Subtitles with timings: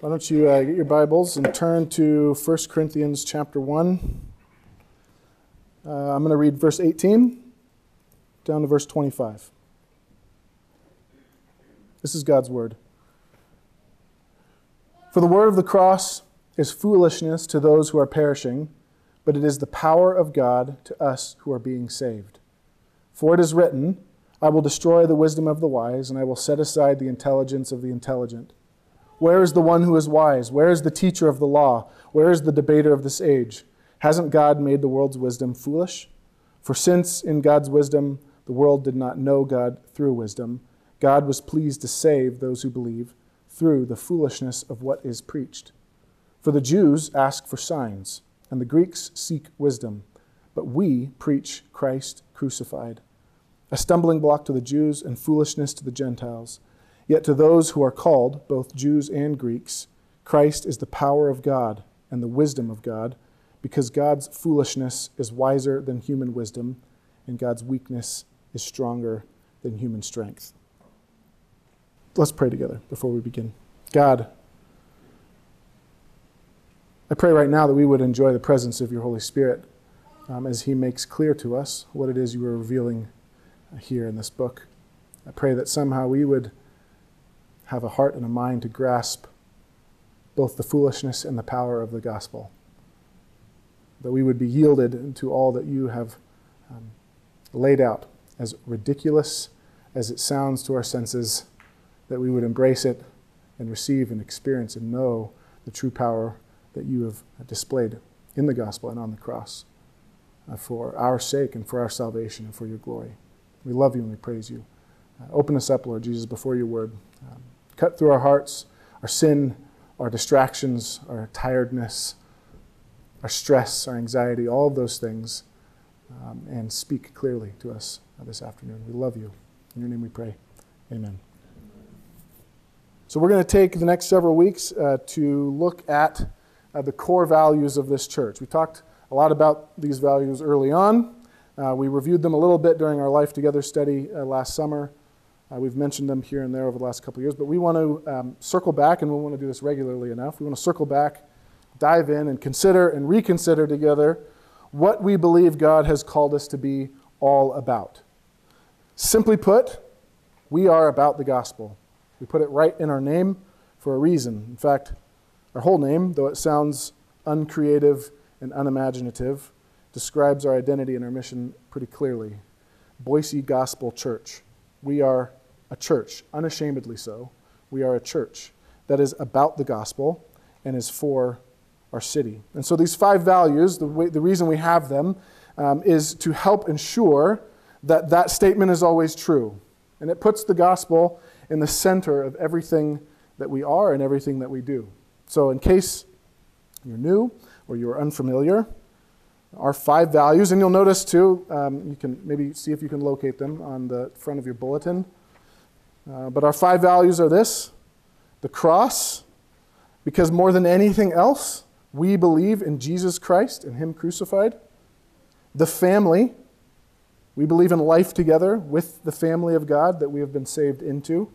[0.00, 4.20] Why don't you uh, get your Bibles and turn to 1 Corinthians chapter 1.
[5.84, 7.38] Uh, I'm going to read verse 18
[8.46, 9.50] down to verse 25.
[12.00, 12.76] This is God's word.
[15.12, 16.22] For the word of the cross
[16.56, 18.70] is foolishness to those who are perishing,
[19.26, 22.38] but it is the power of God to us who are being saved.
[23.12, 24.02] For it is written,
[24.40, 27.70] I will destroy the wisdom of the wise, and I will set aside the intelligence
[27.70, 28.54] of the intelligent.
[29.20, 30.50] Where is the one who is wise?
[30.50, 31.88] Where is the teacher of the law?
[32.10, 33.64] Where is the debater of this age?
[33.98, 36.10] Hasn't God made the world's wisdom foolish?
[36.60, 40.62] For since in God's wisdom the world did not know God through wisdom,
[41.00, 43.14] God was pleased to save those who believe
[43.48, 45.72] through the foolishness of what is preached.
[46.40, 50.02] For the Jews ask for signs, and the Greeks seek wisdom,
[50.54, 53.00] but we preach Christ crucified
[53.70, 56.60] a stumbling block to the Jews and foolishness to the Gentiles.
[57.10, 59.88] Yet to those who are called, both Jews and Greeks,
[60.24, 63.16] Christ is the power of God and the wisdom of God,
[63.62, 66.80] because God's foolishness is wiser than human wisdom,
[67.26, 69.24] and God's weakness is stronger
[69.62, 70.52] than human strength.
[72.14, 73.54] Let's pray together before we begin.
[73.90, 74.28] God,
[77.10, 79.64] I pray right now that we would enjoy the presence of your Holy Spirit
[80.28, 83.08] um, as He makes clear to us what it is you are revealing
[83.80, 84.68] here in this book.
[85.26, 86.52] I pray that somehow we would
[87.70, 89.26] have a heart and a mind to grasp
[90.34, 92.50] both the foolishness and the power of the gospel.
[94.00, 96.16] That we would be yielded to all that you have
[96.68, 96.90] um,
[97.52, 98.06] laid out,
[98.40, 99.50] as ridiculous
[99.94, 101.44] as it sounds to our senses,
[102.08, 103.04] that we would embrace it
[103.56, 105.30] and receive and experience and know
[105.64, 106.40] the true power
[106.72, 107.98] that you have displayed
[108.34, 109.64] in the gospel and on the cross
[110.50, 113.12] uh, for our sake and for our salvation and for your glory.
[113.64, 114.64] We love you and we praise you.
[115.20, 116.92] Uh, open us up, Lord Jesus, before your word.
[117.30, 117.42] Um,
[117.80, 118.66] cut through our hearts,
[119.00, 119.56] our sin,
[119.98, 122.14] our distractions, our tiredness,
[123.22, 125.44] our stress, our anxiety, all of those things,
[126.10, 128.84] um, and speak clearly to us uh, this afternoon.
[128.86, 129.32] We love you.
[129.74, 130.36] In your name we pray.
[130.92, 131.18] Amen.
[133.08, 136.20] So, we're going to take the next several weeks uh, to look at
[136.74, 138.40] uh, the core values of this church.
[138.40, 141.14] We talked a lot about these values early on.
[141.56, 144.92] Uh, we reviewed them a little bit during our Life Together study uh, last summer.
[145.52, 147.76] Uh, we've mentioned them here and there over the last couple years, but we want
[147.76, 150.38] to um, circle back, and we want to do this regularly enough.
[150.38, 151.28] We want to circle back,
[151.78, 154.20] dive in, and consider and reconsider together
[154.70, 158.02] what we believe God has called us to be all about.
[158.94, 159.80] Simply put,
[160.50, 161.76] we are about the gospel.
[162.20, 163.36] We put it right in our name
[163.78, 164.46] for a reason.
[164.48, 164.92] In fact,
[165.54, 166.92] our whole name, though it sounds
[167.26, 169.50] uncreative and unimaginative,
[169.92, 172.36] describes our identity and our mission pretty clearly.
[173.00, 174.42] Boise Gospel Church.
[174.82, 175.32] We are
[175.70, 177.30] a church, unashamedly so.
[177.70, 178.52] We are a church
[178.88, 180.26] that is about the gospel
[180.64, 181.40] and is for
[181.92, 182.42] our city.
[182.54, 185.16] And so these five values, the, way, the reason we have them
[185.56, 187.42] um, is to help ensure
[187.82, 189.60] that that statement is always true.
[190.00, 193.00] And it puts the gospel in the center of everything
[193.38, 194.90] that we are and everything that we do.
[195.26, 196.04] So, in case
[196.84, 197.32] you're new
[197.68, 198.66] or you're unfamiliar,
[199.56, 203.00] our five values, and you'll notice too, um, you can maybe see if you can
[203.00, 205.04] locate them on the front of your bulletin.
[206.08, 207.72] Uh, but our five values are this
[208.40, 209.24] the cross,
[210.04, 214.54] because more than anything else, we believe in Jesus Christ and Him crucified.
[215.54, 216.32] The family,
[217.36, 220.82] we believe in life together with the family of God that we have been saved
[220.82, 221.30] into.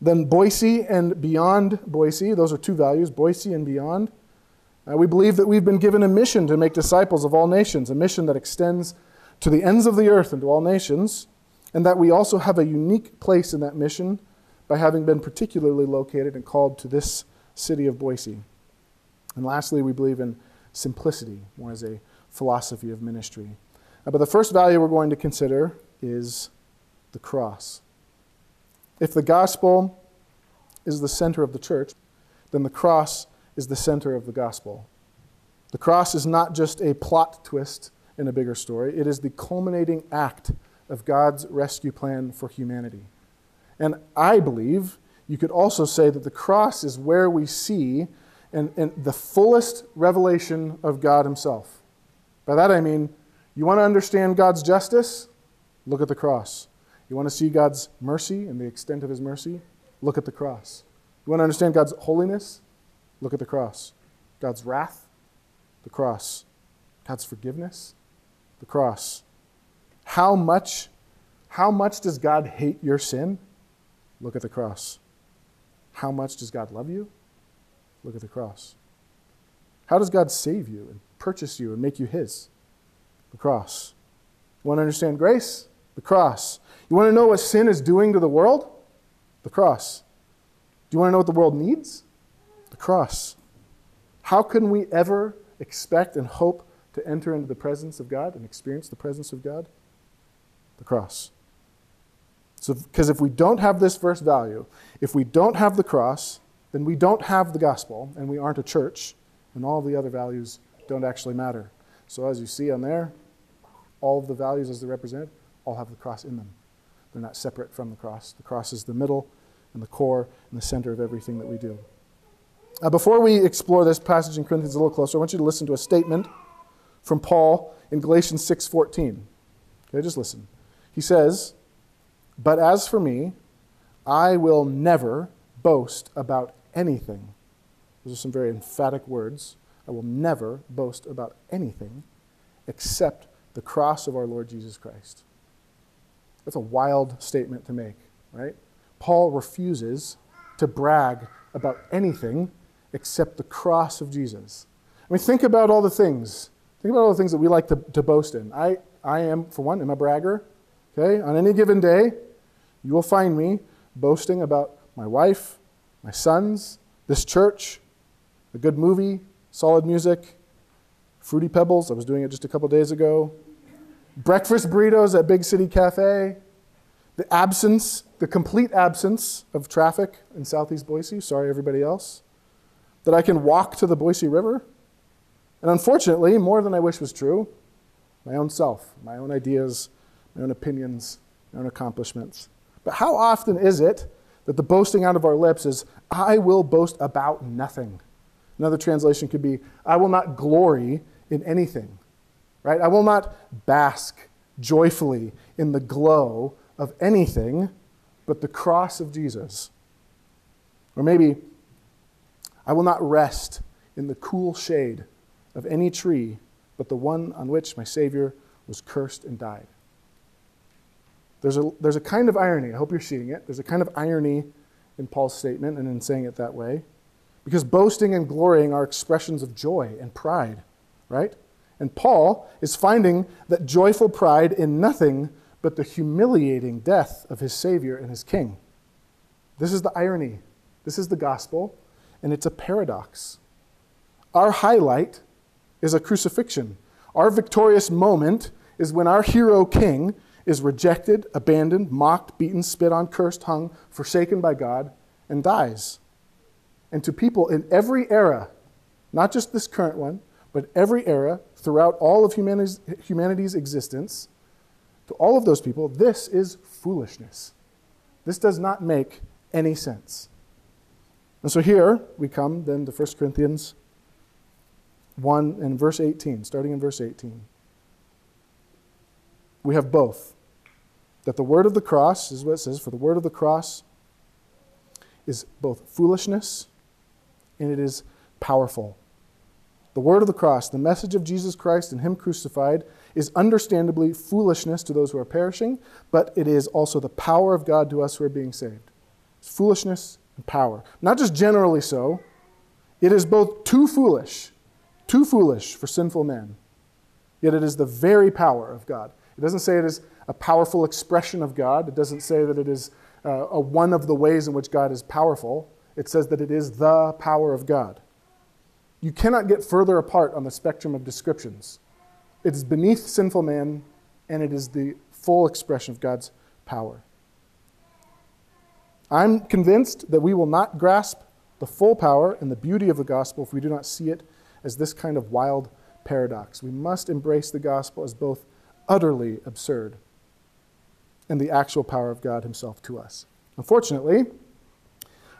[0.00, 4.10] Then Boise and beyond Boise, those are two values, Boise and beyond.
[4.90, 7.90] Uh, we believe that we've been given a mission to make disciples of all nations,
[7.90, 8.94] a mission that extends
[9.40, 11.26] to the ends of the earth and to all nations,
[11.74, 14.20] and that we also have a unique place in that mission
[14.66, 17.24] by having been particularly located and called to this
[17.54, 18.38] city of Boise.
[19.36, 20.36] And lastly, we believe in
[20.72, 23.56] simplicity, more as a philosophy of ministry.
[24.06, 26.50] Uh, but the first value we're going to consider is
[27.12, 27.82] the cross.
[29.00, 30.02] If the gospel
[30.84, 31.92] is the center of the church,
[32.50, 33.26] then the cross
[33.56, 34.88] is the center of the gospel.
[35.72, 39.30] The cross is not just a plot twist in a bigger story, it is the
[39.30, 40.50] culminating act
[40.88, 43.06] of God's rescue plan for humanity.
[43.78, 48.06] And I believe you could also say that the cross is where we see
[48.52, 51.82] and, and the fullest revelation of God Himself.
[52.46, 53.10] By that I mean,
[53.54, 55.28] you want to understand God's justice?
[55.86, 56.68] Look at the cross.
[57.10, 59.60] You want to see God's mercy and the extent of His mercy?
[60.00, 60.84] Look at the cross.
[61.26, 62.60] You want to understand God's holiness?
[63.20, 63.92] Look at the cross.
[64.40, 65.08] God's wrath,
[65.82, 66.44] the cross.
[67.06, 67.94] God's forgiveness,
[68.60, 69.22] the cross.
[70.08, 70.88] How much,
[71.48, 73.38] how much does God hate your sin?
[74.22, 75.00] Look at the cross.
[75.92, 77.10] How much does God love you?
[78.02, 78.74] Look at the cross.
[79.84, 82.48] How does God save you and purchase you and make you His?
[83.32, 83.92] The cross.
[84.64, 85.68] You want to understand grace?
[85.94, 86.58] The cross.
[86.88, 88.66] You want to know what sin is doing to the world?
[89.42, 90.04] The cross.
[90.88, 92.04] Do you want to know what the world needs?
[92.70, 93.36] The cross.
[94.22, 98.42] How can we ever expect and hope to enter into the presence of God and
[98.42, 99.68] experience the presence of God?
[100.78, 101.30] The cross.
[102.60, 104.66] So, because if we don't have this first value,
[105.00, 106.40] if we don't have the cross,
[106.72, 109.14] then we don't have the gospel and we aren't a church,
[109.54, 110.58] and all the other values
[110.88, 111.70] don't actually matter.
[112.06, 113.12] So, as you see on there,
[114.00, 115.30] all of the values as they're represented
[115.64, 116.50] all have the cross in them.
[117.12, 118.32] They're not separate from the cross.
[118.32, 119.28] The cross is the middle
[119.74, 121.78] and the core and the center of everything that we do.
[122.80, 125.44] Uh, before we explore this passage in Corinthians a little closer, I want you to
[125.44, 126.26] listen to a statement
[127.02, 129.26] from Paul in Galatians 6:14.
[129.88, 130.46] Okay, just listen.
[130.98, 131.54] He says,
[132.36, 133.34] "But as for me,
[134.04, 135.28] I will never
[135.62, 137.34] boast about anything."
[138.02, 139.56] Those are some very emphatic words.
[139.86, 142.02] I will never boast about anything
[142.66, 145.22] except the cross of our Lord Jesus Christ.
[146.44, 147.94] That's a wild statement to make,
[148.32, 148.56] right?
[148.98, 150.16] Paul refuses
[150.56, 152.50] to brag about anything
[152.92, 154.66] except the cross of Jesus.
[155.08, 156.50] I mean, think about all the things.
[156.82, 158.52] Think about all the things that we like to, to boast in.
[158.52, 160.42] I, I am, for one, am a bragger.
[160.98, 161.20] Okay?
[161.22, 162.12] On any given day,
[162.82, 163.60] you will find me
[163.94, 165.58] boasting about my wife,
[166.02, 167.80] my sons, this church,
[168.54, 170.36] a good movie, solid music,
[171.20, 171.90] fruity pebbles.
[171.90, 173.32] I was doing it just a couple days ago.
[174.16, 176.36] Breakfast burritos at Big City Cafe.
[177.16, 181.20] The absence, the complete absence of traffic in Southeast Boise.
[181.20, 182.22] Sorry, everybody else
[183.04, 184.64] that I can walk to the Boise River.
[185.62, 187.48] And unfortunately, more than I wish was true,
[188.24, 189.88] my own self, my own ideas,
[190.38, 191.18] own opinions,
[191.56, 192.48] own accomplishments.
[192.84, 194.06] But how often is it
[194.46, 198.00] that the boasting out of our lips is, I will boast about nothing?
[198.58, 201.98] Another translation could be, I will not glory in anything,
[202.62, 202.80] right?
[202.80, 207.70] I will not bask joyfully in the glow of anything
[208.26, 209.70] but the cross of Jesus.
[210.96, 211.36] Or maybe
[212.66, 213.62] I will not rest
[213.96, 215.04] in the cool shade
[215.54, 216.38] of any tree
[216.78, 218.34] but the one on which my Savior
[218.66, 219.66] was cursed and died.
[221.40, 222.72] There's a, there's a kind of irony.
[222.72, 223.46] I hope you're seeing it.
[223.46, 224.44] There's a kind of irony
[224.98, 226.82] in Paul's statement and in saying it that way.
[227.44, 230.62] Because boasting and glorying are expressions of joy and pride,
[231.08, 231.34] right?
[231.80, 235.30] And Paul is finding that joyful pride in nothing
[235.62, 238.56] but the humiliating death of his Savior and his King.
[239.58, 240.40] This is the irony.
[240.84, 241.74] This is the gospel
[242.22, 243.38] and it's a paradox.
[244.34, 245.20] Our highlight
[245.80, 246.76] is a crucifixion.
[247.14, 250.14] Our victorious moment is when our hero king
[250.48, 254.90] is rejected, abandoned, mocked, beaten, spit on, cursed, hung, forsaken by God,
[255.28, 255.98] and dies.
[256.90, 258.48] And to people in every era,
[259.12, 260.20] not just this current one,
[260.54, 264.28] but every era throughout all of humanity's, humanity's existence,
[265.08, 267.52] to all of those people, this is foolishness.
[268.24, 269.20] This does not make
[269.52, 270.30] any sense.
[271.42, 273.74] And so here we come then to 1 Corinthians
[275.16, 277.42] 1 and verse 18, starting in verse 18.
[279.62, 280.34] We have both.
[281.28, 283.28] That the word of the cross, is what it says, for the word of the
[283.28, 283.82] cross
[285.26, 286.68] is both foolishness
[287.58, 288.02] and it is
[288.40, 288.96] powerful.
[289.92, 294.14] The word of the cross, the message of Jesus Christ and Him crucified, is understandably
[294.14, 295.78] foolishness to those who are perishing,
[296.10, 298.90] but it is also the power of God to us who are being saved.
[299.38, 300.82] It's foolishness and power.
[301.02, 302.20] Not just generally so,
[303.02, 304.52] it is both too foolish,
[305.06, 306.56] too foolish for sinful men,
[307.42, 309.10] yet it is the very power of God.
[309.36, 312.68] It doesn't say it is a powerful expression of God, it doesn't say that it
[312.68, 312.90] is
[313.24, 315.72] uh, a one of the ways in which God is powerful.
[315.96, 318.00] It says that it is the power of God.
[319.00, 321.80] You cannot get further apart on the spectrum of descriptions.
[322.44, 323.82] It is beneath sinful man,
[324.28, 326.30] and it is the full expression of God's
[326.66, 327.02] power.
[329.10, 331.20] I'm convinced that we will not grasp
[331.58, 334.22] the full power and the beauty of the gospel if we do not see it
[334.62, 335.70] as this kind of wild
[336.04, 336.62] paradox.
[336.62, 338.44] We must embrace the gospel as both
[338.88, 339.96] utterly absurd
[341.28, 343.26] and the actual power of God Himself to us.
[343.56, 344.24] Unfortunately,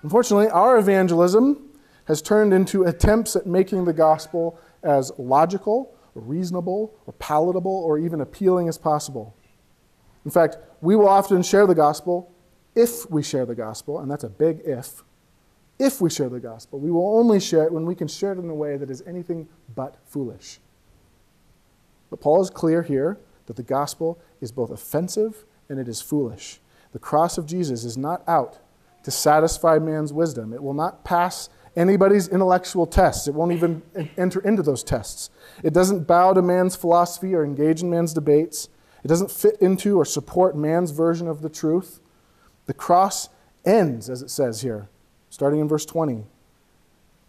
[0.03, 1.65] unfortunately, our evangelism
[2.07, 7.99] has turned into attempts at making the gospel as logical, or reasonable, or palatable, or
[7.99, 9.37] even appealing as possible.
[10.25, 12.33] In fact, we will often share the gospel
[12.75, 15.03] if we share the gospel, and that's a big if,
[15.79, 16.79] if we share the gospel.
[16.79, 19.03] We will only share it when we can share it in a way that is
[19.07, 20.61] anything but foolish.
[22.11, 26.61] But Paul is clear here that the gospel is both offensive and it is foolish.
[26.93, 28.59] The cross of Jesus is not out
[29.03, 30.53] to satisfy man's wisdom.
[30.53, 33.29] It will not pass anybody's intellectual tests.
[33.29, 33.83] It won't even
[34.17, 35.31] enter into those tests.
[35.63, 38.69] It doesn't bow to man's philosophy or engage in man's debates.
[39.05, 42.01] It doesn't fit into or support man's version of the truth.
[42.67, 43.29] The cross
[43.65, 44.89] ends, as it says here,
[45.31, 46.25] starting in verse 20.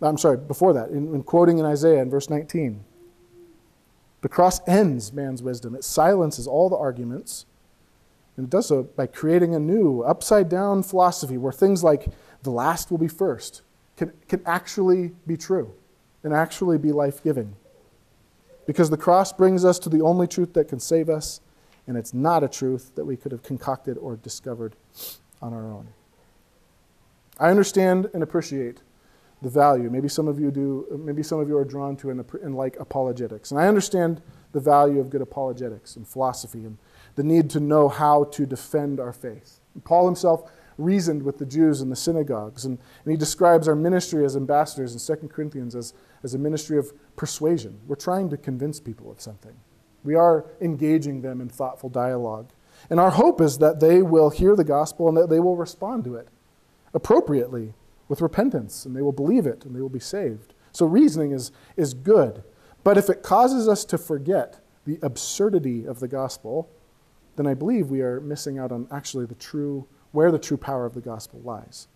[0.02, 2.84] I'm sorry, before that, in, in quoting in Isaiah in verse 19.
[4.22, 7.46] The cross ends man's wisdom, it silences all the arguments.
[8.40, 12.08] And it does so by creating a new, upside down philosophy where things like
[12.42, 13.64] the last will be first
[13.98, 15.74] can, can actually be true
[16.24, 17.58] and actually be life giving.
[18.66, 21.42] Because the cross brings us to the only truth that can save us,
[21.86, 24.74] and it's not a truth that we could have concocted or discovered
[25.42, 25.90] on our own.
[27.42, 28.78] I understand and appreciate
[29.42, 29.90] the value.
[29.90, 33.52] Maybe some of you do, maybe some of you are drawn to and, like apologetics.
[33.52, 34.22] And I understand
[34.54, 36.78] the value of good apologetics and philosophy and
[37.16, 39.60] the need to know how to defend our faith.
[39.84, 44.24] Paul himself reasoned with the Jews in the synagogues, and, and he describes our ministry
[44.24, 47.80] as ambassadors in 2 Corinthians as, as a ministry of persuasion.
[47.88, 49.56] We're trying to convince people of something,
[50.04, 52.50] we are engaging them in thoughtful dialogue.
[52.90, 56.06] And our hope is that they will hear the gospel and that they will respond
[56.06, 56.30] to it
[56.94, 57.74] appropriately
[58.08, 60.54] with repentance, and they will believe it and they will be saved.
[60.72, 62.44] So, reasoning is, is good.
[62.84, 66.70] But if it causes us to forget the absurdity of the gospel,
[67.36, 70.86] then I believe we are missing out on actually the true, where the true power
[70.86, 71.88] of the gospel lies.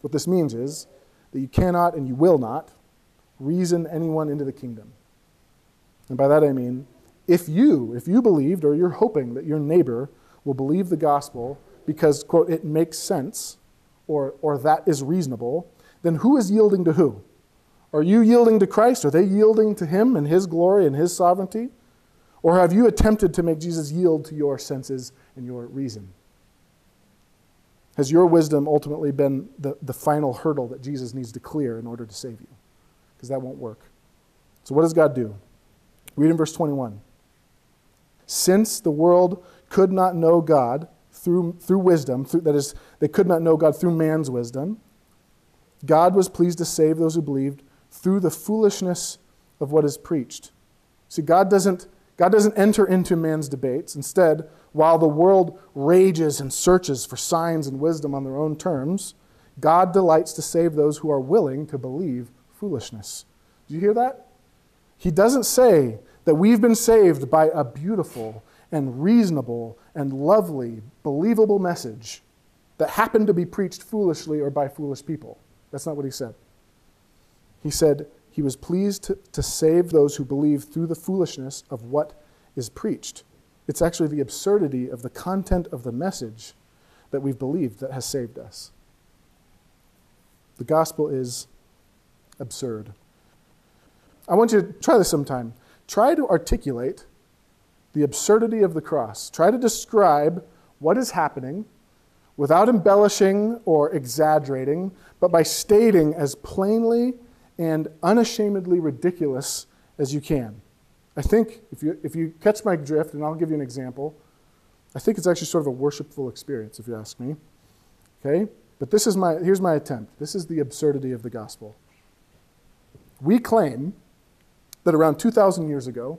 [0.00, 0.86] What this means is
[1.32, 2.72] that you cannot and you will not
[3.38, 4.92] reason anyone into the kingdom.
[6.08, 6.86] And by that I mean,
[7.26, 10.10] if you, if you believed or you're hoping that your neighbor
[10.44, 13.58] will believe the gospel because, quote, it makes sense
[14.06, 15.68] or, or that is reasonable,
[16.02, 17.22] then who is yielding to who?
[17.92, 19.04] Are you yielding to Christ?
[19.04, 21.70] Are they yielding to Him and His glory and His sovereignty?
[22.42, 26.12] Or have you attempted to make Jesus yield to your senses and your reason?
[27.96, 31.86] Has your wisdom ultimately been the, the final hurdle that Jesus needs to clear in
[31.86, 32.48] order to save you?
[33.16, 33.80] Because that won't work.
[34.64, 35.36] So, what does God do?
[36.14, 37.00] Read in verse 21.
[38.26, 43.26] Since the world could not know God, through, through wisdom, through, that is, they could
[43.26, 44.80] not know God through man's wisdom.
[45.84, 49.18] God was pleased to save those who believed through the foolishness
[49.60, 50.52] of what is preached.
[51.08, 51.86] See, God doesn't,
[52.16, 53.94] God doesn't enter into man's debates.
[53.94, 59.14] Instead, while the world rages and searches for signs and wisdom on their own terms,
[59.60, 63.24] God delights to save those who are willing to believe foolishness.
[63.68, 64.26] Do you hear that?
[64.96, 68.42] He doesn't say that we've been saved by a beautiful
[68.72, 72.22] and reasonable and lovely, believable message
[72.78, 75.38] that happened to be preached foolishly or by foolish people.
[75.70, 76.34] That's not what he said.
[77.62, 81.84] He said he was pleased to, to save those who believe through the foolishness of
[81.84, 82.12] what
[82.54, 83.24] is preached.
[83.66, 86.52] It's actually the absurdity of the content of the message
[87.12, 88.72] that we've believed that has saved us.
[90.58, 91.46] The gospel is
[92.38, 92.92] absurd.
[94.28, 95.54] I want you to try this sometime.
[95.88, 97.06] Try to articulate
[97.94, 99.30] the absurdity of the cross.
[99.30, 100.44] Try to describe
[100.78, 101.64] what is happening
[102.36, 107.14] without embellishing or exaggerating, but by stating as plainly
[107.58, 109.66] and unashamedly ridiculous
[109.98, 110.60] as you can.
[111.16, 114.14] I think, if you, if you catch my drift, and I'll give you an example,
[114.94, 117.36] I think it's actually sort of a worshipful experience, if you ask me.
[118.24, 118.50] Okay?
[118.78, 120.18] But this is my, here's my attempt.
[120.18, 121.76] This is the absurdity of the gospel.
[123.20, 123.94] We claim
[124.84, 126.18] that around 2,000 years ago,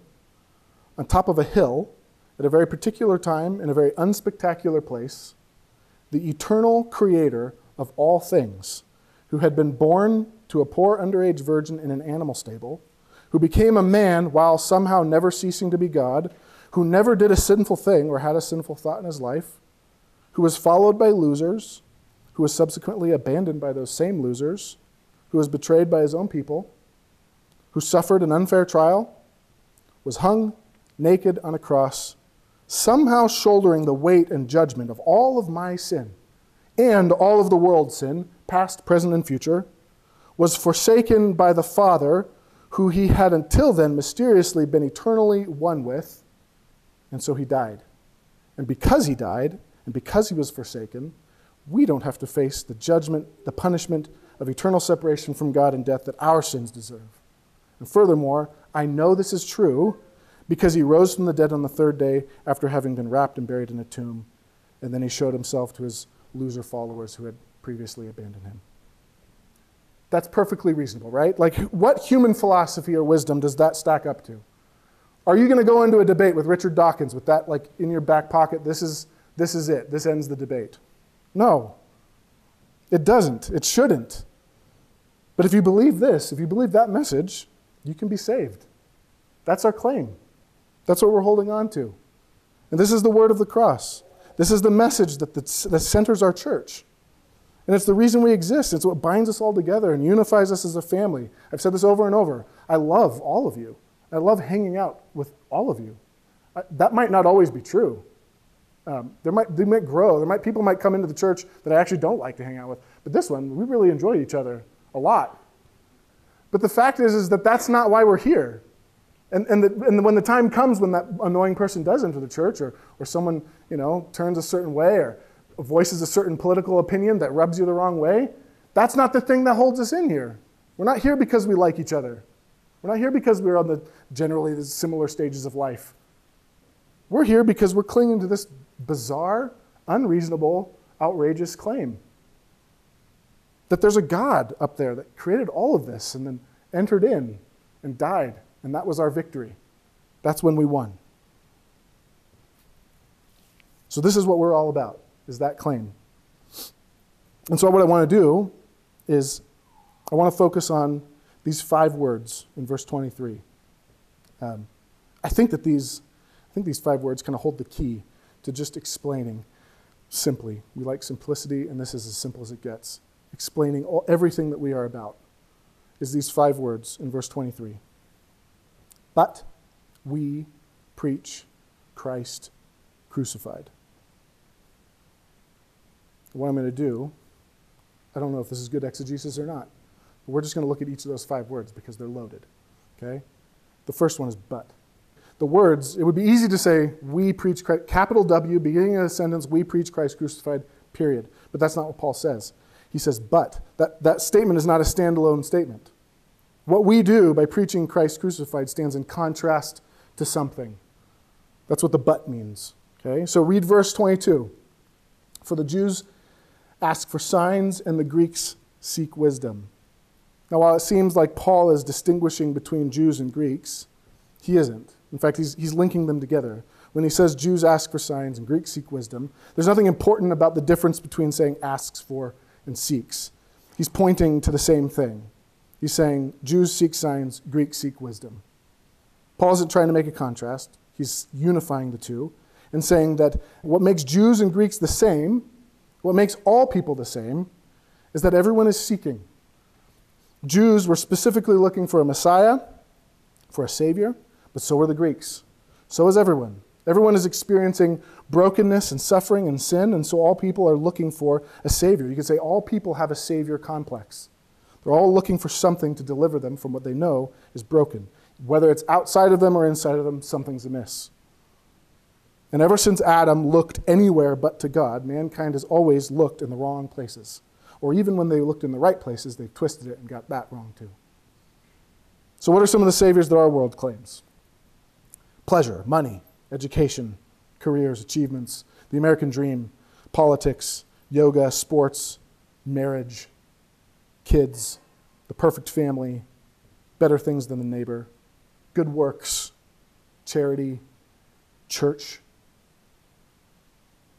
[0.98, 1.90] on top of a hill
[2.40, 5.36] at a very particular time in a very unspectacular place,
[6.12, 8.84] the eternal creator of all things,
[9.30, 12.82] who had been born to a poor underage virgin in an animal stable,
[13.32, 16.34] who became a man while somehow never ceasing to be God,
[16.72, 19.60] who never did a sinful thing or had a sinful thought in his life,
[20.34, 21.82] who was followed by losers,
[22.34, 24.78] who was subsequently abandoned by those same losers,
[25.30, 26.72] who was betrayed by his own people,
[27.72, 29.14] who suffered an unfair trial,
[30.04, 30.54] was hung
[30.98, 32.16] naked on a cross,
[32.66, 36.14] somehow shouldering the weight and judgment of all of my sin
[36.78, 39.66] and all of the world's sin, past, present, and future,
[40.38, 42.28] was forsaken by the Father,
[42.72, 46.24] who he had until then mysteriously been eternally one with,
[47.12, 47.84] and so he died.
[48.56, 51.14] And because he died, and because he was forsaken,
[51.68, 55.86] we don't have to face the judgment, the punishment of eternal separation from God and
[55.86, 57.22] death that our sins deserve.
[57.80, 60.00] And furthermore, I know this is true
[60.48, 63.48] because he rose from the dead on the third day after having been wrapped and
[63.48, 64.26] buried in a tomb.
[64.82, 68.62] And then he showed himself to his loser followers who had previously abandoned him.
[70.10, 71.38] That's perfectly reasonable, right?
[71.38, 74.42] Like, what human philosophy or wisdom does that stack up to?
[75.26, 77.90] Are you going to go into a debate with Richard Dawkins with that, like, in
[77.90, 78.64] your back pocket?
[78.64, 79.92] This is, this is it.
[79.92, 80.78] This ends the debate.
[81.34, 81.76] No.
[82.90, 83.50] It doesn't.
[83.50, 84.24] It shouldn't.
[85.36, 87.50] But if you believe this, if you believe that message,
[87.84, 88.66] you can be saved.
[89.44, 90.16] That's our claim.
[90.86, 91.94] That's what we're holding on to.
[92.72, 94.04] And this is the word of the cross.
[94.38, 96.86] This is the message that, that centers our church.
[97.68, 98.72] And it's the reason we exist.
[98.72, 101.30] It's what binds us all together and unifies us as a family.
[101.52, 102.46] I've said this over and over.
[102.70, 103.76] I love all of you.
[104.12, 105.98] I love hanging out with all of you.
[106.56, 108.04] I, that might not always be true.
[108.88, 110.18] Um, there might, they might grow.
[110.18, 112.58] There might, people might come into the church that I actually don't like to hang
[112.58, 112.80] out with.
[113.04, 114.64] But this one, we really enjoy each other
[114.96, 115.44] a lot.
[116.52, 118.64] But the fact is, is that that's not why we're here.
[119.32, 122.30] And, and, the, and when the time comes when that annoying person does enter the
[122.30, 125.20] church or, or someone you know, turns a certain way or
[125.60, 128.30] voices a certain political opinion that rubs you the wrong way,
[128.74, 130.40] that's not the thing that holds us in here.
[130.78, 132.24] We're not here because we like each other.
[132.82, 133.82] We're not here because we're on the
[134.14, 135.94] generally the similar stages of life.
[137.10, 138.48] We're here because we're clinging to this
[138.86, 139.54] bizarre,
[139.88, 142.00] unreasonable, outrageous claim
[143.70, 146.40] that there's a God up there that created all of this and then
[146.74, 147.40] entered in
[147.84, 149.56] and died, and that was our victory.
[150.22, 150.98] That's when we won.
[153.90, 155.94] So this is what we're all about, is that claim.
[157.50, 158.52] And so what I want to do
[159.08, 159.42] is
[160.12, 161.02] I want to focus on
[161.44, 163.42] these five words in verse 23.
[164.42, 164.68] Um,
[165.24, 166.02] I think that these,
[166.52, 168.04] I think these five words kind of hold the key
[168.44, 169.46] to just explaining
[170.10, 170.62] simply.
[170.76, 173.02] We like simplicity, and this is as simple as it gets.
[173.34, 175.18] Explaining all, everything that we are about
[176.00, 177.80] is these five words in verse 23.
[179.14, 179.44] But
[180.06, 180.46] we
[180.96, 181.46] preach
[181.96, 182.52] Christ
[183.10, 183.70] crucified.
[186.38, 187.12] What I'm going to do,
[188.16, 189.70] I don't know if this is good exegesis or not.
[190.26, 192.46] But we're just going to look at each of those five words because they're loaded.
[193.02, 193.24] Okay?
[193.88, 194.70] The first one is but.
[195.40, 199.04] The words, it would be easy to say, we preach Christ, capital W, beginning of
[199.04, 200.64] the sentence, we preach Christ crucified,
[200.94, 201.28] period.
[201.52, 202.54] But that's not what Paul says.
[202.90, 203.60] He says, but.
[203.78, 205.92] That, that statement is not a standalone statement.
[206.66, 209.82] What we do by preaching Christ crucified stands in contrast
[210.18, 210.78] to something.
[211.68, 212.74] That's what the but means.
[213.06, 213.26] Okay?
[213.26, 214.52] So read verse 22.
[215.44, 216.04] For the Jews
[216.82, 219.70] ask for signs, and the Greeks seek wisdom.
[220.52, 223.88] Now, while it seems like Paul is distinguishing between Jews and Greeks,
[224.42, 224.96] he isn't.
[225.12, 226.64] In fact, he's, he's linking them together.
[226.94, 230.56] When he says Jews ask for signs and Greeks seek wisdom, there's nothing important about
[230.56, 232.34] the difference between saying asks for
[232.66, 233.32] and seeks.
[233.78, 235.30] He's pointing to the same thing.
[235.80, 238.42] He's saying Jews seek signs, Greeks seek wisdom.
[239.38, 242.34] Paul isn't trying to make a contrast, he's unifying the two
[242.74, 245.44] and saying that what makes Jews and Greeks the same,
[246.08, 247.50] what makes all people the same,
[248.14, 249.22] is that everyone is seeking.
[250.46, 252.60] Jews were specifically looking for a Messiah,
[253.52, 254.16] for a Savior,
[254.54, 255.44] but so were the Greeks.
[255.90, 256.62] So is everyone.
[256.88, 261.44] Everyone is experiencing brokenness and suffering and sin, and so all people are looking for
[261.66, 262.08] a Savior.
[262.08, 264.30] You could say all people have a Savior complex.
[264.86, 268.08] They're all looking for something to deliver them from what they know is broken.
[268.46, 271.10] Whether it's outside of them or inside of them, something's amiss.
[272.52, 276.56] And ever since Adam looked anywhere but to God, mankind has always looked in the
[276.56, 277.42] wrong places.
[277.82, 280.48] Or even when they looked in the right places, they twisted it and got that
[280.50, 280.90] wrong too.
[282.40, 284.24] So, what are some of the saviors that our world claims?
[285.46, 287.18] Pleasure, money, education,
[287.60, 289.72] careers, achievements, the American dream,
[290.12, 292.20] politics, yoga, sports,
[292.66, 293.28] marriage,
[294.24, 294.80] kids,
[295.28, 296.24] the perfect family,
[297.00, 298.08] better things than the neighbor,
[298.74, 299.52] good works,
[300.26, 300.80] charity,
[301.68, 302.20] church.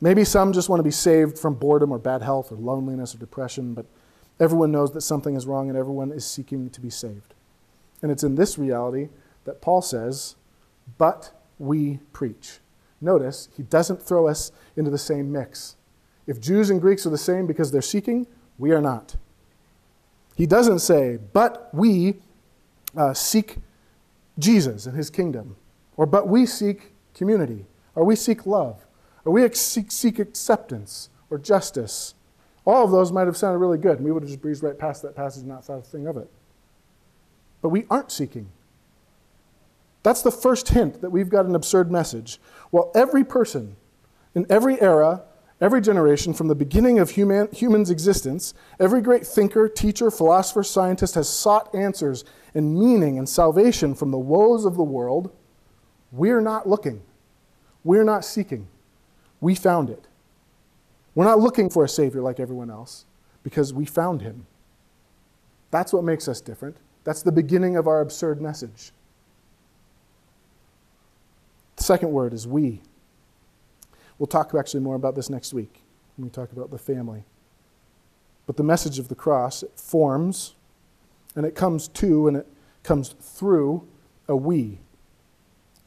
[0.00, 3.18] Maybe some just want to be saved from boredom or bad health or loneliness or
[3.18, 3.86] depression, but
[4.38, 7.34] everyone knows that something is wrong and everyone is seeking to be saved.
[8.00, 9.08] And it's in this reality
[9.44, 10.36] that Paul says,
[10.98, 12.58] but we preach.
[13.00, 15.76] Notice, he doesn't throw us into the same mix.
[16.26, 18.26] If Jews and Greeks are the same because they're seeking,
[18.58, 19.16] we are not.
[20.36, 22.16] He doesn't say, but we
[22.96, 23.56] uh, seek
[24.38, 25.56] Jesus and his kingdom,
[25.96, 28.86] or but we seek community, or we seek love,
[29.28, 32.14] or we seek, seek acceptance or justice.
[32.64, 34.78] All of those might have sounded really good, and we would have just breezed right
[34.78, 36.30] past that passage and not thought a thing of it.
[37.60, 38.48] But we aren't seeking.
[40.02, 42.40] That's the first hint that we've got an absurd message.
[42.72, 43.76] Well, every person
[44.34, 45.24] in every era,
[45.60, 51.16] every generation, from the beginning of human, human's existence, every great thinker, teacher, philosopher, scientist
[51.16, 55.36] has sought answers and meaning and salvation from the woes of the world.
[56.12, 57.02] We're not looking.
[57.84, 58.68] We're not seeking.
[59.40, 60.06] We found it.
[61.14, 63.04] We're not looking for a Savior like everyone else
[63.42, 64.46] because we found Him.
[65.70, 66.76] That's what makes us different.
[67.04, 68.92] That's the beginning of our absurd message.
[71.76, 72.82] The second word is we.
[74.18, 75.82] We'll talk actually more about this next week
[76.16, 77.24] when we talk about the family.
[78.46, 80.54] But the message of the cross it forms
[81.36, 82.46] and it comes to and it
[82.82, 83.86] comes through
[84.26, 84.78] a we.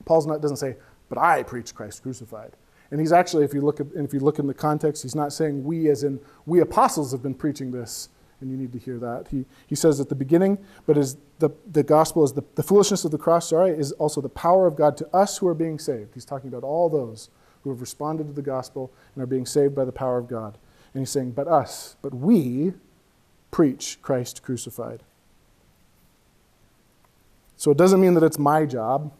[0.05, 0.77] Paul's not doesn't say,
[1.09, 2.55] but I preach Christ crucified.
[2.91, 5.31] And he's actually, if you look at, if you look in the context, he's not
[5.31, 8.09] saying we as in we apostles have been preaching this,
[8.41, 9.29] and you need to hear that.
[9.29, 13.05] He, he says at the beginning, but is the, the gospel is the, the foolishness
[13.05, 15.79] of the cross, sorry, is also the power of God to us who are being
[15.79, 16.13] saved.
[16.13, 17.29] He's talking about all those
[17.63, 20.57] who have responded to the gospel and are being saved by the power of God.
[20.93, 22.73] And he's saying, but us, but we
[23.51, 25.03] preach Christ crucified.
[27.55, 29.13] So it doesn't mean that it's my job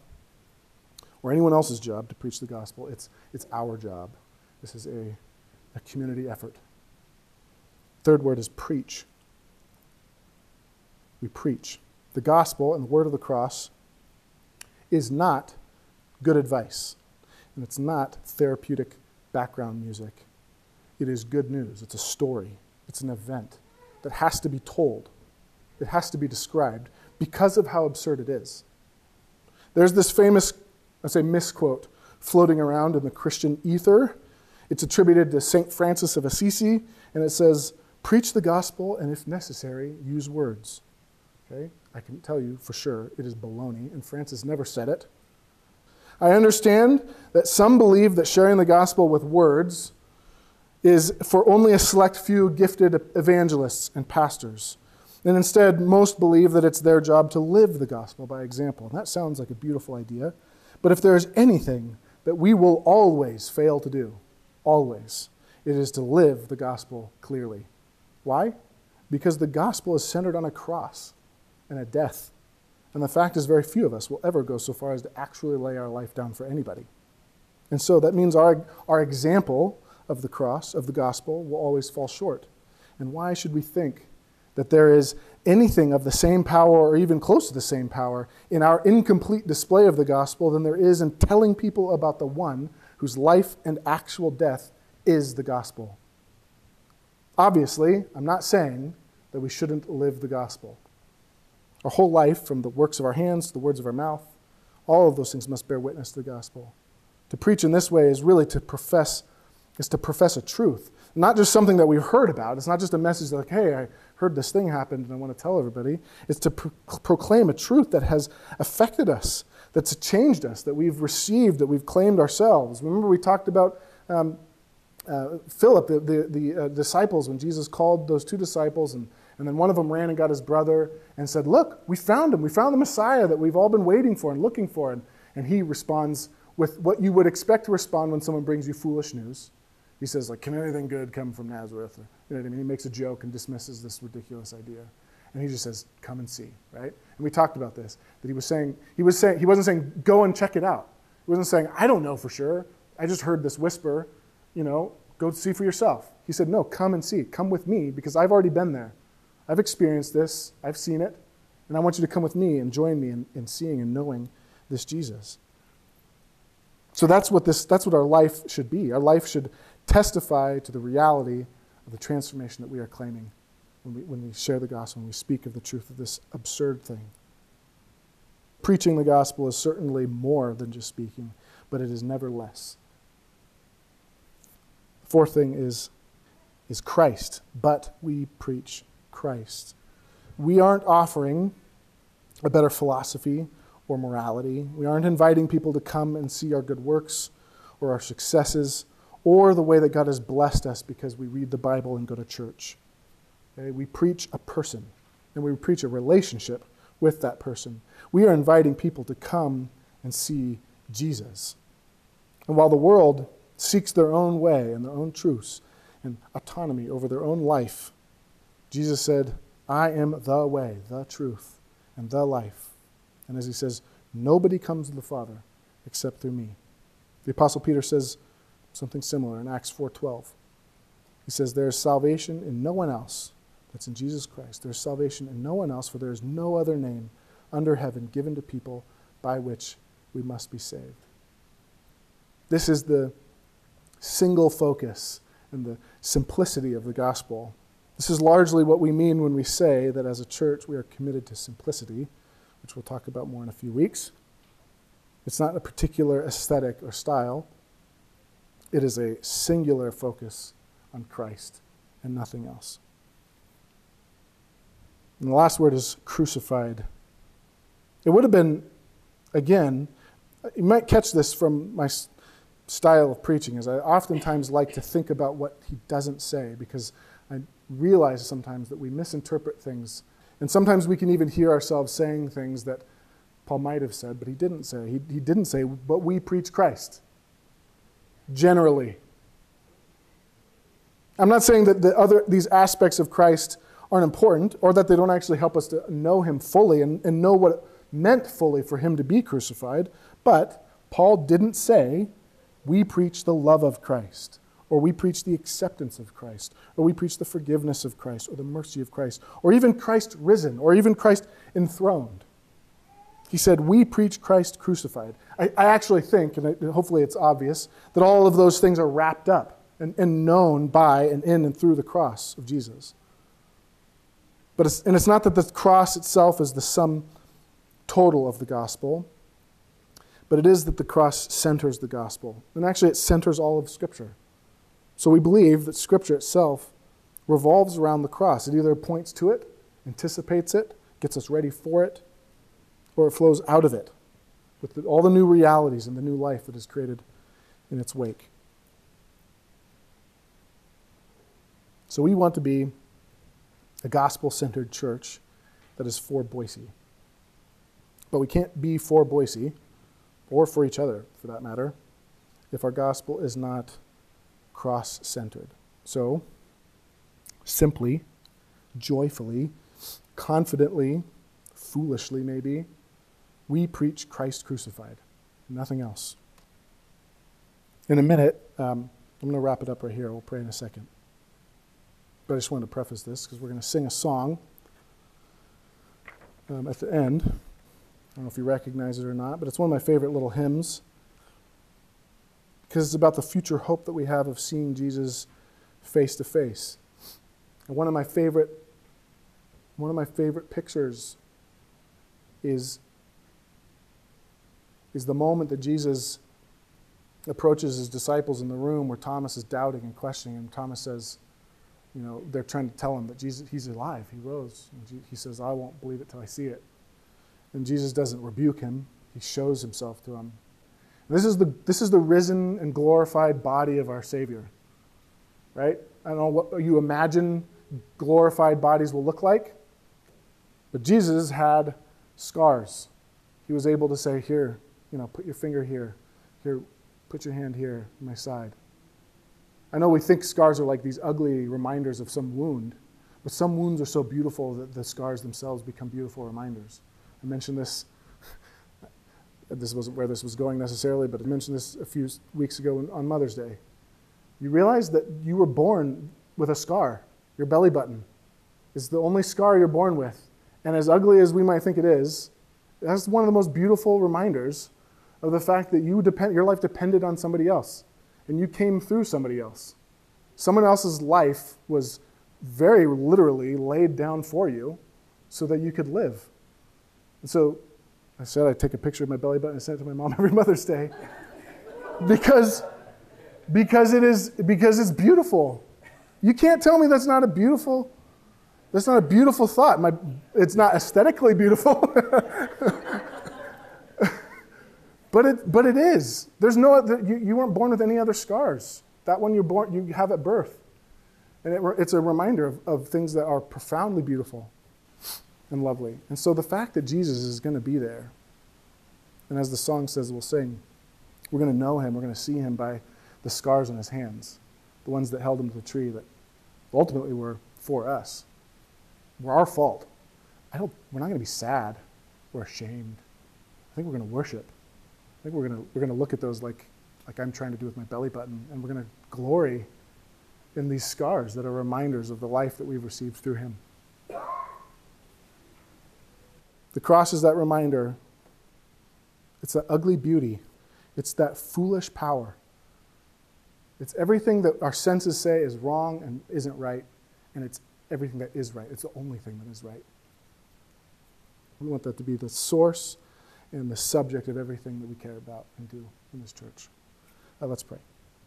[1.24, 2.88] or anyone else's job to preach the gospel.
[2.88, 4.12] It's, it's our job.
[4.62, 5.18] This is a,
[5.76, 6.56] a community effort.
[8.04, 9.06] Third word is preach.
[11.22, 11.80] We preach.
[12.14, 13.70] The gospel and the word of the cross
[14.90, 15.54] is not
[16.24, 16.96] good advice,
[17.56, 18.96] and it's not therapeutic
[19.32, 20.26] background music.
[21.00, 21.82] It is good news.
[21.82, 22.58] It's a story,
[22.88, 23.60] it's an event
[24.04, 25.10] that has to be told,
[25.80, 28.64] it has to be described because of how absurd it is.
[29.74, 30.54] There's this famous
[31.04, 31.88] I say misquote,
[32.20, 34.18] floating around in the Christian ether.
[34.70, 35.72] It's attributed to St.
[35.72, 36.82] Francis of Assisi,
[37.14, 40.82] and it says, Preach the gospel, and if necessary, use words.
[41.52, 41.70] Okay?
[41.94, 45.08] I can tell you for sure it is baloney, and Francis never said it.
[46.20, 47.02] I understand
[47.34, 49.92] that some believe that sharing the gospel with words
[50.84, 54.78] is for only a select few gifted evangelists and pastors.
[55.24, 58.88] And instead, most believe that it's their job to live the gospel by example.
[58.88, 60.34] And that sounds like a beautiful idea.
[60.82, 64.18] But if there is anything that we will always fail to do,
[64.64, 65.30] always,
[65.66, 67.66] it is to live the gospel clearly.
[68.24, 68.54] Why?
[69.10, 71.14] Because the gospel is centered on a cross
[71.70, 72.32] and a death.
[72.94, 75.12] And the fact is, very few of us will ever go so far as to
[75.16, 76.86] actually lay our life down for anybody.
[77.70, 81.90] And so that means our, our example of the cross, of the gospel, will always
[81.90, 82.48] fall short.
[83.00, 84.08] And why should we think
[84.56, 88.28] that there is anything of the same power or even close to the same power
[88.50, 92.26] in our incomplete display of the gospel than there is in telling people about the
[92.26, 94.72] one whose life and actual death
[95.06, 95.98] is the gospel.
[97.38, 98.94] Obviously, I'm not saying
[99.32, 100.78] that we shouldn't live the gospel.
[101.84, 104.24] Our whole life, from the works of our hands to the words of our mouth,
[104.86, 106.74] all of those things must bear witness to the gospel.
[107.30, 109.24] To preach in this way is really to profess,
[109.78, 110.92] is to profess a truth.
[111.16, 112.58] Not just something that we've heard about.
[112.58, 115.36] It's not just a message like, hey, I heard this thing happened and I want
[115.36, 116.00] to tell everybody.
[116.30, 116.72] It's to pro-
[117.04, 118.30] proclaim a truth that has
[118.60, 122.82] affected us, that's changed us, that we've received, that we've claimed ourselves.
[122.82, 124.38] Remember, we talked about um,
[125.08, 129.08] uh, Philip, the, the, the uh, disciples, when Jesus called those two disciples, and,
[129.38, 132.34] and then one of them ran and got his brother and said, Look, we found
[132.34, 132.42] him.
[132.42, 134.92] We found the Messiah that we've all been waiting for and looking for.
[134.94, 135.02] And,
[135.36, 139.14] and he responds with what you would expect to respond when someone brings you foolish
[139.14, 139.52] news.
[140.02, 141.98] He says, like, can anything good come from Nazareth?
[142.00, 142.58] Or, you know what I mean?
[142.58, 144.82] He makes a joke and dismisses this ridiculous idea.
[145.34, 146.92] And he just says, come and see, right?
[146.92, 150.02] And we talked about this, that he was saying, he was saying, he wasn't saying,
[150.04, 150.90] go and check it out.
[151.26, 152.66] He wasn't saying, I don't know for sure.
[152.98, 154.08] I just heard this whisper,
[154.56, 156.12] you know, go see for yourself.
[156.26, 157.24] He said, no, come and see.
[157.24, 158.94] Come with me because I've already been there.
[159.48, 160.54] I've experienced this.
[160.64, 161.16] I've seen it.
[161.68, 163.94] And I want you to come with me and join me in, in seeing and
[163.94, 164.30] knowing
[164.70, 165.38] this Jesus.
[167.02, 168.92] So that's what this that's what our life should be.
[168.92, 169.50] Our life should
[169.88, 171.48] testify to the reality
[171.88, 173.32] of the transformation that we are claiming
[173.82, 176.20] when we, when we share the gospel and we speak of the truth of this
[176.32, 177.10] absurd thing.
[178.62, 181.34] Preaching the gospel is certainly more than just speaking,
[181.72, 182.78] but it is never less.
[185.02, 185.90] The fourth thing is,
[186.70, 189.74] is Christ, but we preach Christ.
[190.38, 191.56] We aren't offering
[192.44, 193.48] a better philosophy
[193.92, 194.62] or morality.
[194.62, 197.30] We aren't inviting people to come and see our good works
[197.82, 198.86] or our successes
[199.26, 202.16] or the way that God has blessed us because we read the Bible and go
[202.16, 202.78] to church.
[203.60, 203.70] Okay?
[203.72, 204.86] We preach a person,
[205.36, 206.64] and we preach a relationship
[207.02, 207.82] with that person.
[208.14, 209.70] We are inviting people to come
[210.04, 211.58] and see Jesus.
[212.48, 213.28] And while the world
[213.58, 215.62] seeks their own way and their own truths
[216.02, 217.92] and autonomy over their own life,
[218.70, 219.36] Jesus said,
[219.68, 221.60] I am the way, the truth,
[221.98, 222.71] and the life.
[223.28, 223.82] And as he says,
[224.14, 225.44] nobody comes to the Father
[225.86, 226.50] except through me.
[227.24, 228.18] The Apostle Peter says,
[228.74, 230.34] something similar in Acts 4:12.
[231.26, 233.32] He says there is salvation in no one else.
[233.72, 234.64] That's in Jesus Christ.
[234.64, 237.10] There is salvation in no one else, for there is no other name
[237.54, 238.84] under heaven given to people
[239.22, 239.78] by which
[240.14, 241.06] we must be saved.
[242.50, 243.14] This is the
[244.00, 247.54] single focus and the simplicity of the gospel.
[247.96, 250.84] This is largely what we mean when we say that as a church we are
[250.84, 252.08] committed to simplicity,
[252.72, 254.14] which we'll talk about more in a few weeks.
[255.26, 257.46] It's not a particular aesthetic or style.
[258.72, 260.54] It is a singular focus
[260.94, 261.62] on Christ
[262.02, 262.80] and nothing else.
[265.20, 266.86] And the last word is crucified.
[268.06, 268.64] It would have been,
[269.34, 269.90] again,
[270.56, 271.90] you might catch this from my
[272.68, 276.94] style of preaching, is I oftentimes like to think about what he doesn't say because
[277.30, 280.04] I realize sometimes that we misinterpret things.
[280.42, 282.82] And sometimes we can even hear ourselves saying things that
[283.46, 284.90] Paul might have said, but he didn't say.
[284.90, 287.02] He, he didn't say, but we preach Christ.
[288.34, 288.98] Generally.
[291.18, 293.58] I'm not saying that the other, these aspects of Christ
[293.92, 297.22] aren't important or that they don't actually help us to know him fully and, and
[297.22, 299.90] know what it meant fully for him to be crucified,
[300.24, 302.08] but Paul didn't say,
[302.66, 304.40] we preach the love of Christ,
[304.72, 308.38] or we preach the acceptance of Christ, or we preach the forgiveness of Christ, or
[308.38, 312.24] the mercy of Christ, or even Christ risen, or even Christ enthroned.
[313.30, 315.16] He said, We preach Christ crucified.
[315.38, 319.28] I, I actually think, and hopefully it's obvious, that all of those things are wrapped
[319.28, 322.94] up and, and known by and in and through the cross of Jesus.
[324.56, 327.04] But it's, and it's not that the cross itself is the sum
[327.88, 329.06] total of the gospel,
[330.30, 332.42] but it is that the cross centers the gospel.
[332.56, 334.16] And actually, it centers all of Scripture.
[335.02, 336.70] So we believe that Scripture itself
[337.28, 338.48] revolves around the cross.
[338.48, 339.52] It either points to it,
[339.88, 342.04] anticipates it, gets us ready for it,
[342.96, 343.90] or it flows out of it
[344.62, 347.02] with the, all the new realities and the new life that is created
[347.72, 348.30] in its wake.
[351.88, 352.68] So we want to be
[353.84, 355.20] a gospel centered church
[355.78, 356.70] that is for Boise.
[358.12, 359.54] But we can't be for Boise,
[360.30, 361.74] or for each other for that matter,
[362.52, 363.78] if our gospel is not
[364.62, 365.48] cross centered.
[365.86, 366.22] So,
[367.44, 368.04] simply,
[368.78, 369.50] joyfully,
[370.16, 371.02] confidently,
[371.56, 372.66] foolishly maybe,
[373.48, 374.98] we preach Christ crucified,
[375.50, 376.16] nothing else.
[377.90, 380.12] In a minute, um, I'm going to wrap it up right here.
[380.12, 380.86] We'll pray in a second.
[382.28, 384.38] But I just wanted to preface this because we're going to sing a song
[386.52, 387.24] um, at the end.
[387.24, 390.12] I don't know if you recognize it or not, but it's one of my favorite
[390.12, 390.84] little hymns
[392.72, 395.28] because it's about the future hope that we have of seeing Jesus
[395.82, 396.78] face to face.
[397.68, 398.50] And one of my favorite
[399.76, 401.18] one of my favorite pictures
[402.44, 402.80] is
[404.94, 406.20] is the moment that Jesus
[407.28, 410.48] approaches his disciples in the room where Thomas is doubting and questioning him.
[410.48, 411.18] Thomas says,
[411.94, 414.70] you know, they're trying to tell him that Jesus, he's alive, he rose.
[414.72, 416.64] And he says, I won't believe it till I see it.
[417.54, 420.32] And Jesus doesn't rebuke him, he shows himself to him.
[421.12, 424.50] This is the, this is the risen and glorified body of our Savior,
[425.54, 425.78] right?
[426.06, 427.44] I don't know what you imagine
[427.98, 429.54] glorified bodies will look like,
[430.72, 431.76] but Jesus had
[432.16, 432.88] scars.
[433.46, 434.60] He was able to say, Here,
[434.92, 435.98] you know, put your finger here.
[436.44, 436.62] Here,
[437.10, 438.54] put your hand here, my side.
[439.74, 442.74] I know we think scars are like these ugly reminders of some wound,
[443.24, 446.80] but some wounds are so beautiful that the scars themselves become beautiful reminders.
[447.22, 447.86] I mentioned this,
[449.60, 452.88] this wasn't where this was going necessarily, but I mentioned this a few weeks ago
[452.92, 453.58] on Mother's Day.
[454.40, 457.04] You realize that you were born with a scar.
[457.38, 458.04] Your belly button
[458.76, 460.30] is the only scar you're born with.
[460.64, 462.32] And as ugly as we might think it is,
[462.82, 464.70] that's one of the most beautiful reminders
[465.22, 467.84] of the fact that you depend, your life depended on somebody else
[468.28, 469.76] and you came through somebody else.
[470.36, 472.00] Someone else's life was
[472.42, 474.80] very literally laid down for you
[475.30, 476.30] so that you could live.
[477.22, 477.60] And so
[478.22, 479.94] I said I'd take a picture of my belly button and send it to my
[479.94, 480.92] mom every Mother's Day
[482.08, 482.64] because,
[483.52, 485.64] because, it is, because it's beautiful.
[486.22, 487.92] You can't tell me that's not a beautiful
[488.72, 489.82] that's not a beautiful thought.
[489.82, 489.92] My,
[490.34, 491.94] it's not aesthetically beautiful.
[495.12, 496.30] But it, but it is.
[496.40, 498.84] There's no, you, you weren't born with any other scars.
[499.06, 500.60] That one you're born, you have at birth.
[501.44, 504.50] And it, it's a reminder of, of things that are profoundly beautiful
[505.52, 505.98] and lovely.
[506.10, 508.10] And so the fact that Jesus is going to be there,
[509.30, 510.60] and as the song says, we'll sing,
[511.30, 512.82] we're going to know him, we're going to see him by
[513.24, 514.40] the scars on his hands,
[514.86, 516.04] the ones that held him to the tree that
[516.74, 518.26] ultimately were for us,
[519.20, 519.86] were our fault.
[520.54, 521.76] I don't, we're not going to be sad
[522.34, 522.98] or ashamed.
[523.72, 524.46] I think we're going to worship.
[525.20, 526.66] I think we're going to, we're gonna look at those like,
[527.08, 529.66] like I'm trying to do with my belly button, and we're going to glory
[530.56, 533.56] in these scars that are reminders of the life that we've received through Him.
[536.74, 537.96] The cross is that reminder.
[539.44, 540.40] It's that ugly beauty.
[540.96, 542.36] It's that foolish power.
[543.80, 546.86] It's everything that our senses say is wrong and isn't right,
[547.34, 548.68] and it's everything that is right.
[548.70, 549.84] It's the only thing that is right.
[551.60, 552.98] We want that to be the source
[553.52, 556.70] and the subject of everything that we care about and do in this church.
[557.42, 557.80] Uh, let's pray.